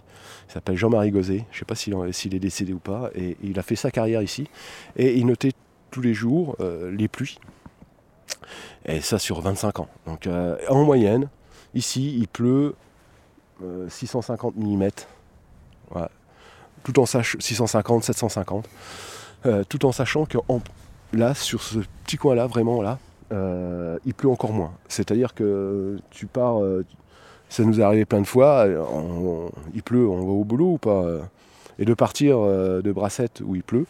Il 0.49 0.53
s'appelle 0.53 0.77
Jean-Marie 0.77 1.11
Gauzet. 1.11 1.45
Je 1.51 1.57
ne 1.57 1.59
sais 1.59 1.65
pas 1.67 1.75
s'il 1.75 2.35
est 2.35 2.39
décédé 2.39 2.73
ou 2.73 2.79
pas. 2.79 3.11
Et 3.15 3.37
il 3.43 3.59
a 3.59 3.63
fait 3.63 3.77
sa 3.77 3.91
carrière 3.91 4.23
ici. 4.23 4.49
Et 4.97 5.19
il 5.19 5.27
notait 5.27 5.53
tous 5.91 6.01
les 6.01 6.15
jours 6.15 6.57
euh, 6.61 6.91
les 6.91 7.09
pluies. 7.09 7.39
Et 8.87 9.03
ça 9.03 9.19
sur 9.19 9.41
25 9.43 9.81
ans. 9.81 9.89
Donc 10.07 10.27
euh, 10.27 10.57
en 10.71 10.85
moyenne, 10.85 11.29
ici, 11.75 12.17
il 12.19 12.29
pleut 12.29 12.75
euh, 13.63 13.89
650 13.89 14.57
mm. 14.57 14.89
Voilà. 15.91 16.11
Tout 16.85 16.99
en 16.99 17.07
sachant 17.07 17.39
650, 17.41 18.05
750. 18.05 18.69
Euh, 19.45 19.65
tout 19.69 19.85
en 19.87 19.93
sachant 19.93 20.25
que 20.25 20.39
là, 21.13 21.35
sur 21.35 21.63
ce 21.63 21.79
petit 22.05 22.17
coin-là, 22.17 22.47
vraiment 22.47 22.83
là, 22.83 22.99
euh, 23.33 23.99
il 24.05 24.15
pleut 24.15 24.29
encore 24.29 24.53
moins. 24.53 24.73
C'est-à-dire 24.89 25.35
que 25.35 25.99
tu 26.11 26.27
pars, 26.27 26.63
euh, 26.63 26.85
ça 27.49 27.65
nous 27.65 27.81
est 27.81 27.83
arrivé 27.83 28.05
plein 28.05 28.21
de 28.21 28.27
fois, 28.27 28.67
euh, 28.67 29.49
il 29.75 29.83
pleut, 29.83 30.09
on 30.09 30.19
va 30.19 30.33
au 30.33 30.45
boulot 30.45 30.73
ou 30.73 30.79
pas 30.79 31.03
euh, 31.03 31.21
Et 31.79 31.85
de 31.85 31.95
partir 31.95 32.39
euh, 32.39 32.83
de 32.83 32.93
Brassette 32.93 33.43
où 33.45 33.55
il 33.55 33.63
pleut, 33.63 33.87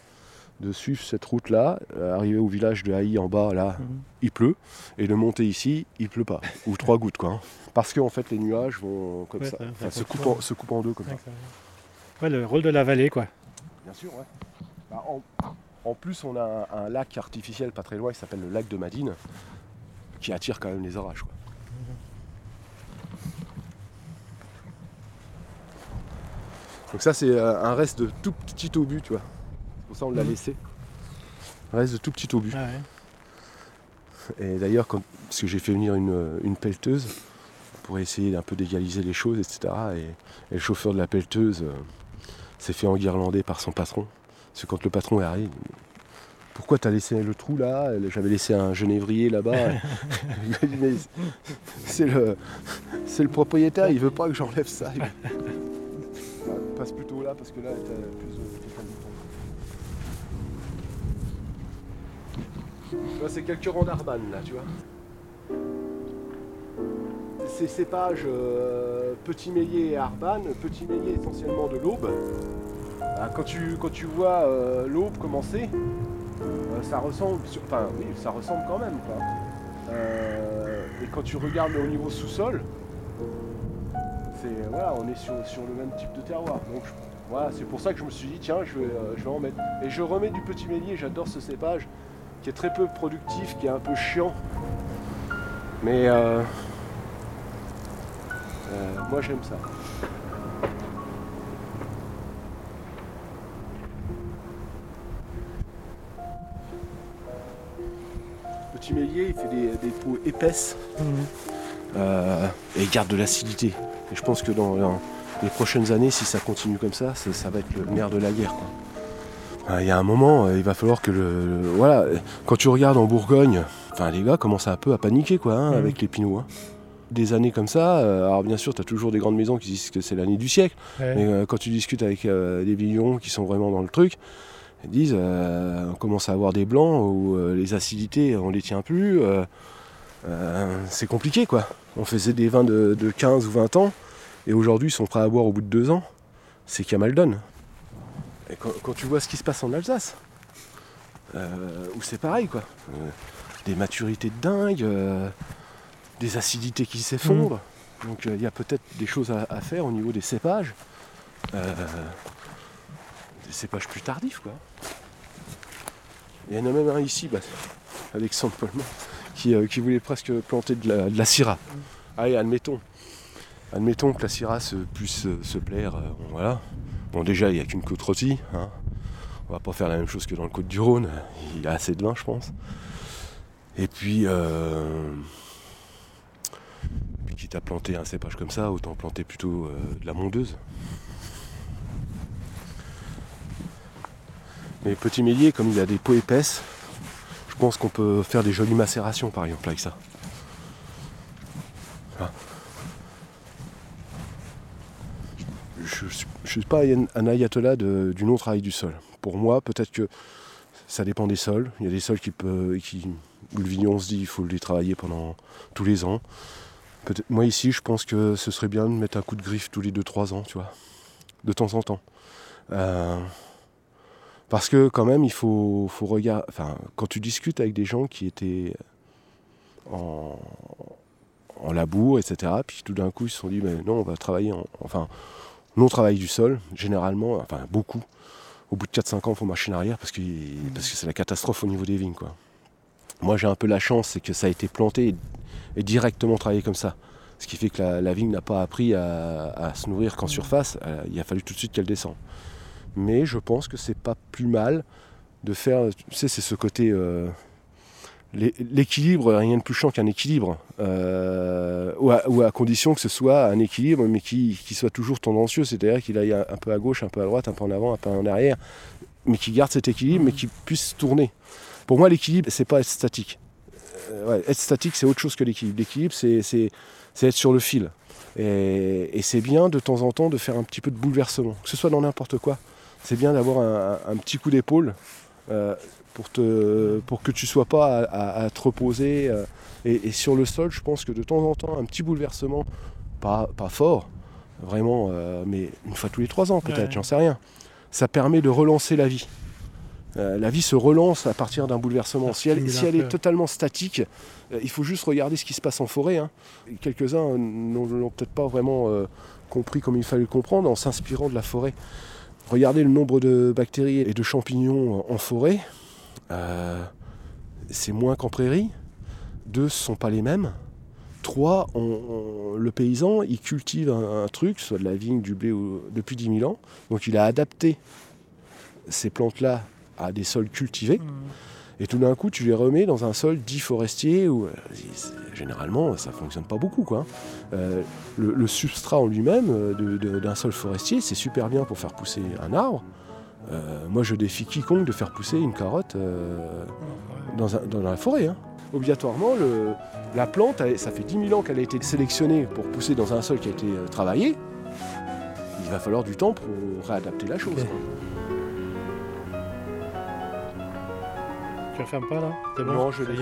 de 0.59 0.71
suivre 0.71 1.01
cette 1.01 1.23
route-là, 1.25 1.79
euh, 1.95 2.15
arriver 2.15 2.37
au 2.39 2.47
village 2.47 2.83
de 2.83 2.91
Haï 2.93 3.17
en 3.19 3.27
bas, 3.29 3.53
là, 3.53 3.77
Mhm. 3.79 3.99
il 4.23 4.31
pleut, 4.31 4.55
et 4.97 5.07
de 5.07 5.13
monter 5.13 5.45
ici, 5.45 5.85
il 5.99 6.09
pleut 6.09 6.25
pas. 6.25 6.41
ou 6.65 6.75
trois 6.77 6.97
gouttes, 6.97 7.17
quoi. 7.17 7.29
hein. 7.33 7.39
Parce 7.73 7.93
qu'en 7.93 8.09
fait, 8.09 8.29
les 8.31 8.39
nuages 8.39 8.79
vont 8.79 9.25
comme 9.25 9.41
Ouais, 9.41 9.49
ça, 9.49 9.57
ça- 9.57 9.63
ça 9.65 9.69
enfin, 9.71 9.89
se, 9.91 10.03
coupent 10.03 10.25
en, 10.25 10.41
se 10.41 10.53
coupent 10.55 10.71
en 10.71 10.81
deux 10.81 10.93
comme 10.93 11.05
ça. 11.05 11.11
Ouais, 11.13 11.19
ça- 11.23 12.23
Ouais, 12.23 12.29
le 12.31 12.43
rôle 12.45 12.63
de 12.63 12.69
la 12.69 12.83
vallée, 12.83 13.09
quoi. 13.11 13.27
Bien 13.83 13.93
sûr, 13.93 14.11
ouais. 14.15 14.23
Bah, 14.89 15.03
en, 15.07 15.21
en 15.85 15.93
plus, 15.93 16.23
on 16.23 16.35
a 16.35 16.67
un, 16.73 16.85
un 16.85 16.89
lac 16.89 17.15
artificiel 17.17 17.71
pas 17.71 17.83
très 17.83 17.97
loin, 17.97 18.11
qui 18.11 18.17
s'appelle 18.19 18.41
le 18.41 18.49
lac 18.49 18.67
de 18.67 18.77
Madine, 18.77 19.13
qui 20.19 20.33
attire 20.33 20.59
quand 20.59 20.69
même 20.69 20.81
les 20.83 20.97
orages. 20.97 21.21
Quoi. 21.21 21.31
Donc 26.91 27.01
ça, 27.01 27.13
c'est 27.13 27.29
euh, 27.29 27.61
un 27.63 27.75
reste 27.75 27.99
de 27.99 28.09
tout 28.21 28.31
petit 28.31 28.71
obus, 28.77 29.01
tu 29.01 29.13
vois. 29.13 29.21
Ça 29.97 30.05
on 30.05 30.11
l'a 30.11 30.23
Mhm. 30.23 30.29
laissé. 30.29 30.55
Reste 31.73 31.93
de 31.93 31.97
tout 31.97 32.11
petit 32.11 32.33
obus. 32.35 32.51
Ah 32.55 32.65
ouais. 34.39 34.45
Et 34.45 34.57
d'ailleurs, 34.59 34.85
parce 34.85 35.41
que 35.41 35.47
j'ai 35.47 35.59
fait 35.59 35.71
venir 35.71 35.95
une, 35.95 36.39
une 36.43 36.55
pelleteuse 36.55 37.07
pour 37.83 37.97
essayer 37.99 38.31
d'un 38.31 38.41
peu 38.41 38.55
d'égaliser 38.55 39.01
les 39.01 39.13
choses, 39.13 39.39
etc. 39.39 39.73
Et, 39.95 39.99
et 40.01 40.55
le 40.55 40.59
chauffeur 40.59 40.93
de 40.93 40.97
la 40.97 41.07
pelleteuse 41.07 41.63
euh, 41.63 41.71
s'est 42.59 42.73
fait 42.73 42.87
enguirlander 42.87 43.41
par 43.43 43.59
son 43.61 43.71
patron. 43.71 44.05
Parce 44.53 44.61
que 44.63 44.67
quand 44.67 44.83
le 44.83 44.89
patron 44.89 45.19
est 45.21 45.23
arrivé, 45.23 45.45
il 45.45 45.49
dit, 45.49 45.75
pourquoi 46.53 46.77
t'as 46.77 46.89
laissé 46.91 47.21
le 47.23 47.33
trou 47.35 47.55
là? 47.57 47.91
J'avais 48.09 48.29
laissé 48.29 48.53
un 48.53 48.73
genévrier 48.73 49.29
là-bas. 49.29 49.55
C'est 51.85 52.05
le, 52.05 52.35
c'est 53.05 53.23
le 53.23 53.29
propriétaire, 53.29 53.89
il 53.89 53.99
veut 53.99 54.11
pas 54.11 54.27
que 54.27 54.33
j'enlève 54.33 54.67
ça. 54.67 54.91
Il- 54.95 55.01
passe 56.77 56.91
plutôt 56.91 57.23
là 57.23 57.33
parce 57.35 57.49
que 57.51 57.59
là, 57.61 57.71
t'as 57.71 57.93
plus 57.93 58.35
de 58.35 58.43
t'es 58.59 58.67
pas 58.75 58.81
de 58.83 58.87
temps. 58.87 59.07
C'est 63.27 63.41
quelques 63.41 63.67
rangs 63.67 63.83
d'Arban 63.83 64.19
là, 64.31 64.39
tu 64.43 64.53
vois. 64.53 64.63
Ces 67.47 67.67
cépages 67.67 68.23
euh, 68.25 69.13
Petit 69.23 69.51
Meillet 69.51 69.91
et 69.91 69.97
Arban, 69.97 70.41
Petit 70.61 70.85
Meillet 70.85 71.17
essentiellement 71.19 71.67
de 71.67 71.77
l'aube. 71.77 72.09
Ah, 73.01 73.29
quand, 73.33 73.43
tu, 73.43 74.05
vois 74.05 74.43
euh, 74.43 74.87
l'aube 74.87 75.17
commencer, 75.17 75.69
euh, 76.41 76.83
ça 76.83 76.99
ressemble, 76.99 77.39
enfin 77.65 77.87
oui, 77.97 78.05
ça 78.15 78.29
ressemble 78.29 78.61
quand 78.67 78.77
même. 78.77 78.97
Euh, 79.91 80.85
et 81.03 81.07
quand 81.07 81.23
tu 81.23 81.37
regardes 81.37 81.75
au 81.75 81.87
niveau 81.87 82.09
sous-sol, 82.09 82.61
c'est 84.41 84.69
voilà, 84.69 84.93
on 84.97 85.07
est 85.07 85.15
sur, 85.15 85.33
le 85.33 85.73
même 85.73 85.89
type 85.97 86.13
de 86.13 86.21
terroir. 86.21 86.59
Donc 86.73 86.83
c'est 87.51 87.65
pour 87.65 87.79
ça 87.79 87.93
que 87.93 87.99
je 87.99 88.03
me 88.03 88.09
suis 88.09 88.27
dit 88.27 88.39
tiens, 88.39 88.63
je 88.63 88.79
vais, 88.79 88.85
euh, 88.85 89.13
je 89.15 89.23
vais 89.23 89.29
en 89.29 89.39
mettre. 89.39 89.57
Et 89.83 89.89
je 89.89 90.01
remets 90.01 90.29
du 90.29 90.41
Petit 90.41 90.67
Meillet, 90.67 90.95
j'adore 90.95 91.27
ce 91.27 91.39
cépage 91.39 91.87
qui 92.47 92.51
est 92.51 92.53
très 92.53 92.73
peu 92.73 92.87
productif, 92.87 93.57
qui 93.59 93.65
est 93.67 93.69
un 93.69 93.77
peu 93.77 93.93
chiant. 93.93 94.33
Mais 95.83 96.07
euh, 96.07 96.41
euh, 98.71 98.95
moi 99.09 99.19
j'aime 99.19 99.43
ça. 99.43 99.57
Petit 108.73 108.93
Mélier, 108.93 109.27
il 109.29 109.33
fait 109.33 109.49
des, 109.49 109.67
des 109.77 109.91
peaux 109.93 110.17
épaisses 110.25 110.75
Mhm. 110.99 111.05
euh, 111.97 112.47
et 112.75 112.83
il 112.83 112.89
garde 112.89 113.07
de 113.07 113.15
l'acidité. 113.15 113.67
Et 114.11 114.15
je 114.15 114.21
pense 114.21 114.41
que 114.41 114.51
dans, 114.51 114.75
dans 114.75 115.01
les 115.43 115.49
prochaines 115.49 115.91
années, 115.91 116.11
si 116.11 116.25
ça 116.25 116.39
continue 116.39 116.77
comme 116.77 116.93
ça, 116.93 117.13
ça, 117.15 117.33
ça 117.33 117.49
va 117.49 117.59
être 117.59 117.73
le 117.75 117.85
nerf 117.85 118.09
de 118.09 118.17
la 118.17 118.31
guerre. 118.31 118.53
quoi. 118.53 118.67
Euh, 119.69 119.81
Il 119.81 119.87
y 119.87 119.91
a 119.91 119.97
un 119.97 120.03
moment, 120.03 120.47
euh, 120.47 120.57
il 120.57 120.63
va 120.63 120.73
falloir 120.73 121.01
que 121.01 121.11
le, 121.11 121.61
Voilà, 121.75 122.05
quand 122.45 122.55
tu 122.55 122.69
regardes 122.69 122.97
en 122.97 123.05
Bourgogne, 123.05 123.63
enfin 123.91 124.11
les 124.11 124.21
gars 124.23 124.37
commencent 124.37 124.67
un 124.67 124.77
peu 124.77 124.93
à 124.93 124.97
paniquer 124.97 125.37
quoi, 125.37 125.53
hein, 125.55 125.71
Mhm. 125.71 125.77
avec 125.77 126.01
les 126.01 126.07
pinots. 126.07 126.37
hein. 126.39 126.45
Des 127.11 127.31
années 127.33 127.51
comme 127.51 127.67
ça, 127.67 127.99
euh, 127.99 128.25
alors 128.27 128.43
bien 128.43 128.57
sûr, 128.57 128.73
tu 128.73 128.81
as 128.81 128.83
toujours 128.83 129.11
des 129.13 129.19
grandes 129.19 129.35
maisons 129.37 129.57
qui 129.57 129.69
disent 129.71 129.91
que 129.91 130.01
c'est 130.01 130.15
l'année 130.15 130.35
du 130.37 130.49
siècle. 130.49 130.75
Ouais. 130.99 131.15
Mais 131.15 131.25
euh, 131.25 131.45
quand 131.45 131.57
tu 131.57 131.69
discutes 131.69 132.03
avec 132.03 132.25
euh, 132.25 132.65
des 132.65 132.75
vignerons 132.75 133.17
qui 133.17 133.29
sont 133.29 133.45
vraiment 133.45 133.71
dans 133.71 133.81
le 133.81 133.87
truc, 133.87 134.17
ils 134.83 134.89
disent 134.89 135.15
euh, 135.17 135.85
on 135.89 135.95
commence 135.95 136.27
à 136.29 136.33
avoir 136.33 136.51
des 136.53 136.65
blancs 136.65 137.01
où 137.03 137.37
les 137.55 137.73
acidités 137.73 138.35
on 138.37 138.49
les 138.49 138.61
tient 138.61 138.81
plus. 138.81 139.19
c'est 140.89 141.07
compliqué 141.07 141.45
quoi. 141.45 141.67
On 141.97 142.03
faisait 142.05 142.33
des 142.33 142.47
vins 142.49 142.63
de, 142.65 142.95
de 142.99 143.09
15 143.09 143.47
ou 143.47 143.51
20 143.51 143.75
ans 143.77 143.91
et 144.45 144.53
aujourd'hui 144.53 144.89
ils 144.89 144.91
sont 144.91 145.05
prêts 145.07 145.21
à 145.21 145.27
boire 145.29 145.45
au 145.45 145.51
bout 145.53 145.61
de 145.61 145.67
deux 145.67 145.89
ans. 145.89 146.03
C'est 146.65 146.83
Camaldon. 146.83 147.35
Et 148.49 148.55
quand, 148.55 148.71
quand 148.81 148.93
tu 148.93 149.05
vois 149.05 149.19
ce 149.19 149.27
qui 149.27 149.37
se 149.37 149.43
passe 149.43 149.63
en 149.63 149.73
Alsace, 149.73 150.15
euh, 151.35 151.87
où 151.95 152.01
c'est 152.01 152.17
pareil 152.19 152.47
quoi. 152.47 152.63
Euh, 152.93 153.09
des 153.65 153.75
maturités 153.75 154.29
de 154.29 154.41
dingue, 154.41 154.83
euh, 154.83 155.29
des 156.19 156.37
acidités 156.37 156.85
qui 156.85 156.99
s'effondrent. 156.99 157.59
Donc 158.05 158.25
euh, 158.25 158.35
il 158.35 158.41
y 158.41 158.45
a 158.45 158.51
peut-être 158.51 158.83
des 158.97 159.07
choses 159.07 159.31
à, 159.31 159.45
à 159.49 159.59
faire 159.59 159.85
au 159.85 159.91
niveau 159.91 160.11
des 160.11 160.21
cépages. 160.21 160.73
Des 161.53 163.51
cépages 163.51 163.87
plus 163.87 164.01
tardifs 164.01 164.39
quoi. 164.39 164.53
Il 166.49 166.57
y 166.57 166.59
en 166.59 166.65
a 166.65 166.71
même 166.71 166.89
un 166.89 166.99
ici, 167.01 167.27
bah, 167.27 167.39
Alexandre 168.13 168.53
Polman, 168.55 168.85
qui, 169.35 169.53
qui 169.67 169.79
voulait 169.81 169.99
presque 169.99 170.31
planter 170.31 170.75
de 170.75 170.87
la, 170.87 171.09
de 171.09 171.17
la 171.17 171.25
syrah. 171.25 171.57
Allez, 172.17 172.37
admettons. 172.37 172.79
Admettons 173.73 174.13
que 174.13 174.21
la 174.21 174.29
syrah 174.29 174.61
se, 174.61 174.75
puisse 174.77 175.27
se 175.41 175.57
plaire. 175.57 175.95
voilà. 176.31 176.61
Déjà 177.23 177.49
il 177.49 177.55
n'y 177.55 177.59
a 177.59 177.65
qu'une 177.65 177.83
côte 177.83 178.01
rôtie. 178.01 178.37
Hein. 178.53 178.69
On 179.49 179.53
va 179.53 179.59
pas 179.59 179.73
faire 179.73 179.87
la 179.87 179.97
même 179.97 180.07
chose 180.07 180.25
que 180.25 180.35
dans 180.35 180.43
le 180.43 180.49
côte 180.49 180.67
du 180.67 180.79
Rhône. 180.79 181.09
Il 181.55 181.63
y 181.63 181.67
a 181.67 181.71
assez 181.71 181.95
de 181.95 182.03
vin 182.03 182.13
je 182.15 182.23
pense. 182.23 182.51
Et 183.77 183.87
puis, 183.87 184.23
euh, 184.25 185.13
quitte 187.37 187.55
à 187.55 187.61
planter 187.61 187.95
un 187.95 188.03
cépage 188.03 188.35
comme 188.35 188.49
ça, 188.49 188.71
autant 188.71 188.95
planter 188.95 189.23
plutôt 189.23 189.65
euh, 189.65 189.77
de 190.01 190.05
la 190.05 190.13
mondeuse. 190.13 190.57
Mais 194.83 194.95
petit 194.95 195.21
mélier, 195.21 195.51
comme 195.51 195.69
il 195.69 195.79
a 195.79 195.85
des 195.85 195.97
peaux 195.97 196.15
épaisses, 196.15 196.63
je 197.49 197.55
pense 197.55 197.77
qu'on 197.77 197.89
peut 197.89 198.23
faire 198.23 198.43
des 198.43 198.51
jolies 198.51 198.73
macérations 198.73 199.29
par 199.29 199.45
exemple 199.45 199.67
avec 199.67 199.79
ça. 199.79 199.95
Ah. 202.19 202.31
Je 205.83 206.05
ne 206.05 206.09
pas 206.65 206.81
un 207.15 207.27
ayatollah 207.27 207.75
du 207.75 208.23
non-travail 208.23 208.61
du 208.61 208.71
sol. 208.71 208.93
Pour 209.21 209.37
moi, 209.37 209.61
peut-être 209.61 209.91
que 209.91 210.07
ça 210.87 211.03
dépend 211.03 211.27
des 211.27 211.35
sols. 211.35 211.71
Il 211.79 211.85
y 211.85 211.89
a 211.89 211.91
des 211.91 211.99
sols 211.99 212.19
qui 212.19 212.31
peut, 212.31 212.79
qui, 212.81 213.07
où 213.55 213.59
le 213.59 213.65
vigneron 213.65 213.99
se 213.99 214.07
dit 214.07 214.19
il 214.19 214.25
faut 214.27 214.45
les 214.45 214.59
travailler 214.59 214.95
pendant 214.95 215.35
tous 215.73 215.83
les 215.83 216.03
ans. 216.03 216.21
Moi 217.29 217.45
ici, 217.45 217.71
je 217.71 217.81
pense 217.81 218.05
que 218.05 218.35
ce 218.35 218.51
serait 218.51 218.67
bien 218.67 218.85
de 218.85 218.91
mettre 218.91 219.17
un 219.17 219.21
coup 219.21 219.35
de 219.35 219.41
griffe 219.41 219.69
tous 219.69 219.81
les 219.81 219.91
2-3 219.91 220.33
ans, 220.33 220.41
tu 220.41 220.53
vois, 220.53 220.71
de 221.43 221.53
temps 221.53 221.73
en 221.73 221.81
temps. 221.81 221.99
Euh, 222.71 223.17
parce 224.49 224.69
que 224.69 224.89
quand 224.89 225.05
même, 225.05 225.23
il 225.23 225.31
faut, 225.31 225.87
faut 225.89 226.05
regarder. 226.05 226.45
Enfin, 226.49 226.77
quand 226.95 227.07
tu 227.07 227.19
discutes 227.19 227.59
avec 227.59 227.73
des 227.73 227.85
gens 227.85 228.07
qui 228.07 228.27
étaient 228.27 228.73
en, 229.91 230.37
en 231.61 231.73
labour, 231.73 232.19
etc., 232.19 232.51
puis 232.65 232.81
tout 232.83 232.93
d'un 232.93 233.11
coup, 233.11 233.25
ils 233.27 233.29
se 233.29 233.37
sont 233.37 233.49
dit, 233.49 233.61
mais 233.61 233.75
non, 233.85 233.99
on 233.99 234.03
va 234.03 234.17
travailler 234.17 234.51
en. 234.51 234.65
Enfin, 234.81 235.07
non-travail 235.77 236.15
du 236.15 236.27
sol, 236.27 236.59
généralement, 236.75 237.35
enfin 237.37 237.65
beaucoup. 237.71 238.03
Au 238.71 238.75
bout 238.75 238.85
de 238.87 238.91
4-5 238.91 239.29
ans, 239.29 239.45
marcher 239.45 239.71
en 239.71 239.75
arrière 239.75 239.97
parce 239.97 240.11
que 240.11 240.21
parce 240.73 240.89
que 240.89 240.97
c'est 240.97 241.07
la 241.07 241.13
catastrophe 241.13 241.63
au 241.63 241.67
niveau 241.67 241.85
des 241.85 241.95
vignes, 241.95 242.13
quoi. 242.13 242.35
Moi, 243.21 243.37
j'ai 243.37 243.47
un 243.47 243.55
peu 243.55 243.67
la 243.67 243.79
chance, 243.79 244.09
c'est 244.09 244.19
que 244.19 244.33
ça 244.33 244.47
a 244.47 244.49
été 244.49 244.67
planté 244.67 245.09
et, 245.09 245.15
et 245.77 245.83
directement 245.83 246.37
travaillé 246.37 246.61
comme 246.61 246.75
ça. 246.75 246.95
Ce 247.39 247.47
qui 247.47 247.55
fait 247.55 247.69
que 247.69 247.81
la, 247.81 248.01
la 248.01 248.13
vigne 248.13 248.31
n'a 248.31 248.41
pas 248.41 248.61
appris 248.61 248.93
à, 248.93 249.49
à 249.51 249.73
se 249.73 249.89
nourrir 249.89 250.15
qu'en 250.17 250.27
surface. 250.27 250.77
Euh, 250.85 251.03
il 251.11 251.19
a 251.19 251.23
fallu 251.23 251.41
tout 251.43 251.53
de 251.53 251.59
suite 251.59 251.71
qu'elle 251.71 251.85
descende. 251.85 252.15
Mais 252.95 253.25
je 253.25 253.37
pense 253.37 253.67
que 253.67 253.77
c'est 253.77 253.97
pas 253.97 254.15
plus 254.31 254.47
mal 254.47 254.83
de 255.43 255.53
faire. 255.53 255.89
Tu 256.09 256.15
sais, 256.15 256.27
c'est 256.27 256.41
ce 256.41 256.55
côté. 256.55 256.89
euh, 256.89 257.27
L'équilibre, 258.33 259.33
rien 259.33 259.57
de 259.57 259.63
plus 259.63 259.73
chiant 259.73 259.89
qu'un 259.89 260.05
équilibre. 260.05 260.57
Euh, 260.79 261.93
ou, 261.99 262.11
à, 262.11 262.27
ou 262.27 262.41
à 262.43 262.51
condition 262.51 262.93
que 262.93 263.01
ce 263.01 263.09
soit 263.09 263.45
un 263.45 263.59
équilibre, 263.59 264.05
mais 264.07 264.19
qui, 264.19 264.59
qui 264.65 264.75
soit 264.75 264.89
toujours 264.89 265.19
tendancieux. 265.19 265.63
C'est-à-dire 265.63 266.03
qu'il 266.03 266.17
aille 266.17 266.33
un, 266.33 266.45
un 266.49 266.57
peu 266.57 266.71
à 266.71 266.77
gauche, 266.77 267.03
un 267.03 267.09
peu 267.09 267.21
à 267.21 267.25
droite, 267.25 267.47
un 267.47 267.53
peu 267.53 267.63
en 267.63 267.71
avant, 267.71 267.93
un 267.93 267.97
peu 267.97 268.09
en 268.09 268.25
arrière. 268.25 268.57
Mais 269.25 269.37
qui 269.37 269.51
garde 269.51 269.71
cet 269.71 269.87
équilibre, 269.87 270.25
mais 270.25 270.31
qui 270.33 270.47
puisse 270.65 270.95
tourner. 270.97 271.31
Pour 271.87 271.97
moi, 271.97 272.09
l'équilibre, 272.09 272.49
c'est 272.51 272.65
pas 272.65 272.79
être 272.79 272.85
statique. 272.85 273.39
Euh, 274.11 274.29
ouais, 274.29 274.43
être 274.47 274.59
statique, 274.59 274.95
c'est 274.95 275.05
autre 275.05 275.19
chose 275.19 275.35
que 275.35 275.43
l'équilibre. 275.43 275.79
L'équilibre, 275.79 276.13
c'est, 276.13 276.69
être 277.21 277.31
sur 277.31 277.53
le 277.53 277.59
fil. 277.59 277.89
Et, 278.37 279.09
et 279.17 279.21
c'est 279.21 279.41
bien 279.41 279.69
de 279.69 279.79
temps 279.79 280.01
en 280.01 280.11
temps 280.11 280.29
de 280.29 280.37
faire 280.37 280.57
un 280.57 280.63
petit 280.63 280.81
peu 280.81 280.91
de 280.91 280.97
bouleversement, 280.97 281.55
que 281.63 281.69
ce 281.69 281.77
soit 281.77 281.89
dans 281.89 282.01
n'importe 282.01 282.37
quoi. 282.37 282.59
C'est 283.03 283.15
bien 283.17 283.33
d'avoir 283.33 283.59
un, 283.59 283.99
un 284.11 284.17
petit 284.17 284.37
coup 284.37 284.51
d'épaule 284.51 284.93
euh, 285.49 285.75
pour, 286.13 286.29
te, 286.29 286.99
pour 287.05 287.21
que 287.21 287.31
tu 287.31 287.45
sois 287.47 287.65
pas 287.65 287.99
à, 287.99 288.03
à- 288.03 288.43
à 288.45 288.49
te 288.49 288.61
reposer. 288.61 289.29
euh, 289.29 289.43
et, 289.85 290.07
et 290.07 290.11
sur 290.11 290.35
le 290.35 290.45
sol, 290.45 290.71
je 290.71 290.81
pense 290.81 291.05
que 291.05 291.11
de 291.11 291.23
temps 291.23 291.37
en 291.49 291.55
temps, 291.55 291.77
un 291.79 291.85
petit 291.85 292.03
bouleversement, 292.03 292.65
pas, 293.21 293.49
pas 293.55 293.69
fort, 293.69 294.09
vraiment, 294.61 295.09
euh, 295.11 295.43
mais 295.45 295.69
une 295.85 295.93
fois 295.95 296.09
tous 296.09 296.21
les 296.21 296.27
trois 296.27 296.51
ans 296.51 296.59
peut-être, 296.61 296.79
Ouais. 296.87 296.91
j'en 296.91 297.03
sais 297.03 297.15
rien. 297.15 297.37
Ça 297.91 298.07
permet 298.07 298.41
de 298.41 298.49
relancer 298.49 298.95
la 298.95 299.07
vie. 299.07 299.27
La 300.15 300.49
vie 300.49 300.63
se 300.63 300.75
relance 300.75 301.27
à 301.27 301.33
partir 301.35 301.67
d'un 301.67 301.77
bouleversement. 301.77 302.33
Si 302.33 302.49
elle, 302.49 302.67
si 302.71 302.85
est 302.87 303.07
totalement 303.07 303.45
statique, 303.45 304.01
il 304.51 304.69
faut 304.69 304.81
juste 304.81 305.03
regarder 305.03 305.35
ce 305.35 305.45
qui 305.45 305.53
se 305.53 305.61
passe 305.61 305.79
en 305.79 305.85
forêt. 305.85 306.17
hein. 306.17 306.31
Quelques-uns 306.81 307.37
n'ont 307.37 308.09
peut-être 308.09 308.31
pas 308.31 308.47
vraiment 308.47 308.89
compris 309.51 309.79
comme 309.79 309.95
il 309.95 310.03
fallait 310.03 310.21
le 310.23 310.27
comprendre 310.27 310.71
en 310.71 310.75
s'inspirant 310.75 311.29
de 311.29 311.35
la 311.35 311.43
forêt. 311.43 311.75
Regardez 312.49 312.83
le 312.83 312.89
nombre 312.89 313.19
de 313.19 313.53
bactéries 313.53 313.99
et 313.99 314.13
de 314.13 314.23
champignons 314.23 315.05
en 315.11 315.17
forêt. 315.17 315.59
Euh, 316.31 316.81
c'est 317.69 317.91
moins 317.91 318.15
qu'en 318.15 318.29
prairie. 318.29 318.69
Deux, 319.45 319.67
ce 319.69 319.83
ne 319.83 319.85
sont 319.85 319.95
pas 319.95 320.09
les 320.09 320.21
mêmes. 320.21 320.53
Trois, 321.23 321.67
le 321.75 322.71
paysan, 322.71 323.21
il 323.23 323.39
cultive 323.39 323.89
un, 323.89 324.27
truc, 324.27 324.61
soit 324.61 324.77
de 324.77 324.85
la 324.85 324.95
vigne, 324.95 325.21
du 325.21 325.35
blé, 325.35 325.53
depuis 325.91 326.15
10 326.15 326.39
000 326.39 326.49
ans. 326.49 326.57
Donc 326.89 327.07
il 327.07 327.17
a 327.17 327.25
adapté 327.25 327.77
ces 328.87 329.09
plantes-là 329.09 329.63
à 329.97 330.13
des 330.13 330.23
sols 330.23 330.49
cultivés. 330.49 331.01
Et 331.79 331.85
tout 331.87 331.97
d'un 331.99 332.15
coup, 332.15 332.29
tu 332.31 332.43
les 332.43 332.53
remets 332.55 332.85
dans 332.87 333.05
un 333.05 333.13
sol 333.13 333.37
dit 333.37 333.59
forestier 333.59 334.27
où 334.27 334.45
euh, 334.45 334.49
généralement 335.35 335.95
ça 335.95 336.11
fonctionne 336.11 336.43
pas 336.43 336.57
beaucoup. 336.57 336.83
Quoi. 336.83 337.05
Euh, 337.53 337.83
le, 338.17 338.33
le 338.33 338.47
substrat 338.47 338.97
en 338.97 339.05
lui-même 339.05 339.45
euh, 339.49 340.19
d'un 340.19 340.33
sol 340.35 340.51
forestier, 340.51 341.01
c'est 341.01 341.13
super 341.15 341.49
bien 341.49 341.65
pour 341.65 341.77
faire 341.77 341.93
pousser 341.93 342.21
un 342.41 342.53
arbre. 342.53 342.83
Euh, 343.51 343.85
moi, 343.89 344.01
je 344.03 344.15
défie 344.15 344.45
quiconque 344.45 344.85
de 344.85 344.91
faire 344.91 345.11
pousser 345.11 345.37
une 345.37 345.53
carotte 345.53 345.95
euh, 345.95 346.65
dans, 347.37 347.55
un- 347.55 347.61
dans 347.69 347.81
la 347.81 347.95
forêt. 347.95 348.27
hein. 348.27 348.35
Obligatoirement, 348.73 349.35
le- 349.39 349.69
la 350.15 350.25
plante, 350.27 350.59
elle- 350.61 350.77
ça 350.79 350.91
fait 350.91 351.03
10 351.03 351.27
000 351.29 351.39
ans 351.39 351.43
qu'elle 351.43 351.59
a 351.59 351.61
été 351.61 351.77
sélectionnée 351.81 352.47
pour 352.53 352.65
pousser 352.65 352.95
dans 352.95 353.13
un 353.13 353.21
sol 353.21 353.37
qui 353.39 353.47
a 353.49 353.51
été 353.51 353.67
travaillé. 353.91 354.35
Il 355.63 355.71
va 355.71 355.79
falloir 355.79 356.03
du 356.03 356.15
temps 356.15 356.33
pour 356.33 356.45
réadapter 356.87 357.27
la 357.27 357.37
chose. 357.37 357.53
Quoi. 357.53 357.63
Tu 361.77 361.83
refermes 361.83 362.09
pas 362.09 362.15
là? 362.15 362.31
C'est 362.57 362.63
bon? 362.63 362.73
Non, 362.73 362.91
je 362.91 363.03
Ça 363.03 363.11
l'ai 363.11 363.17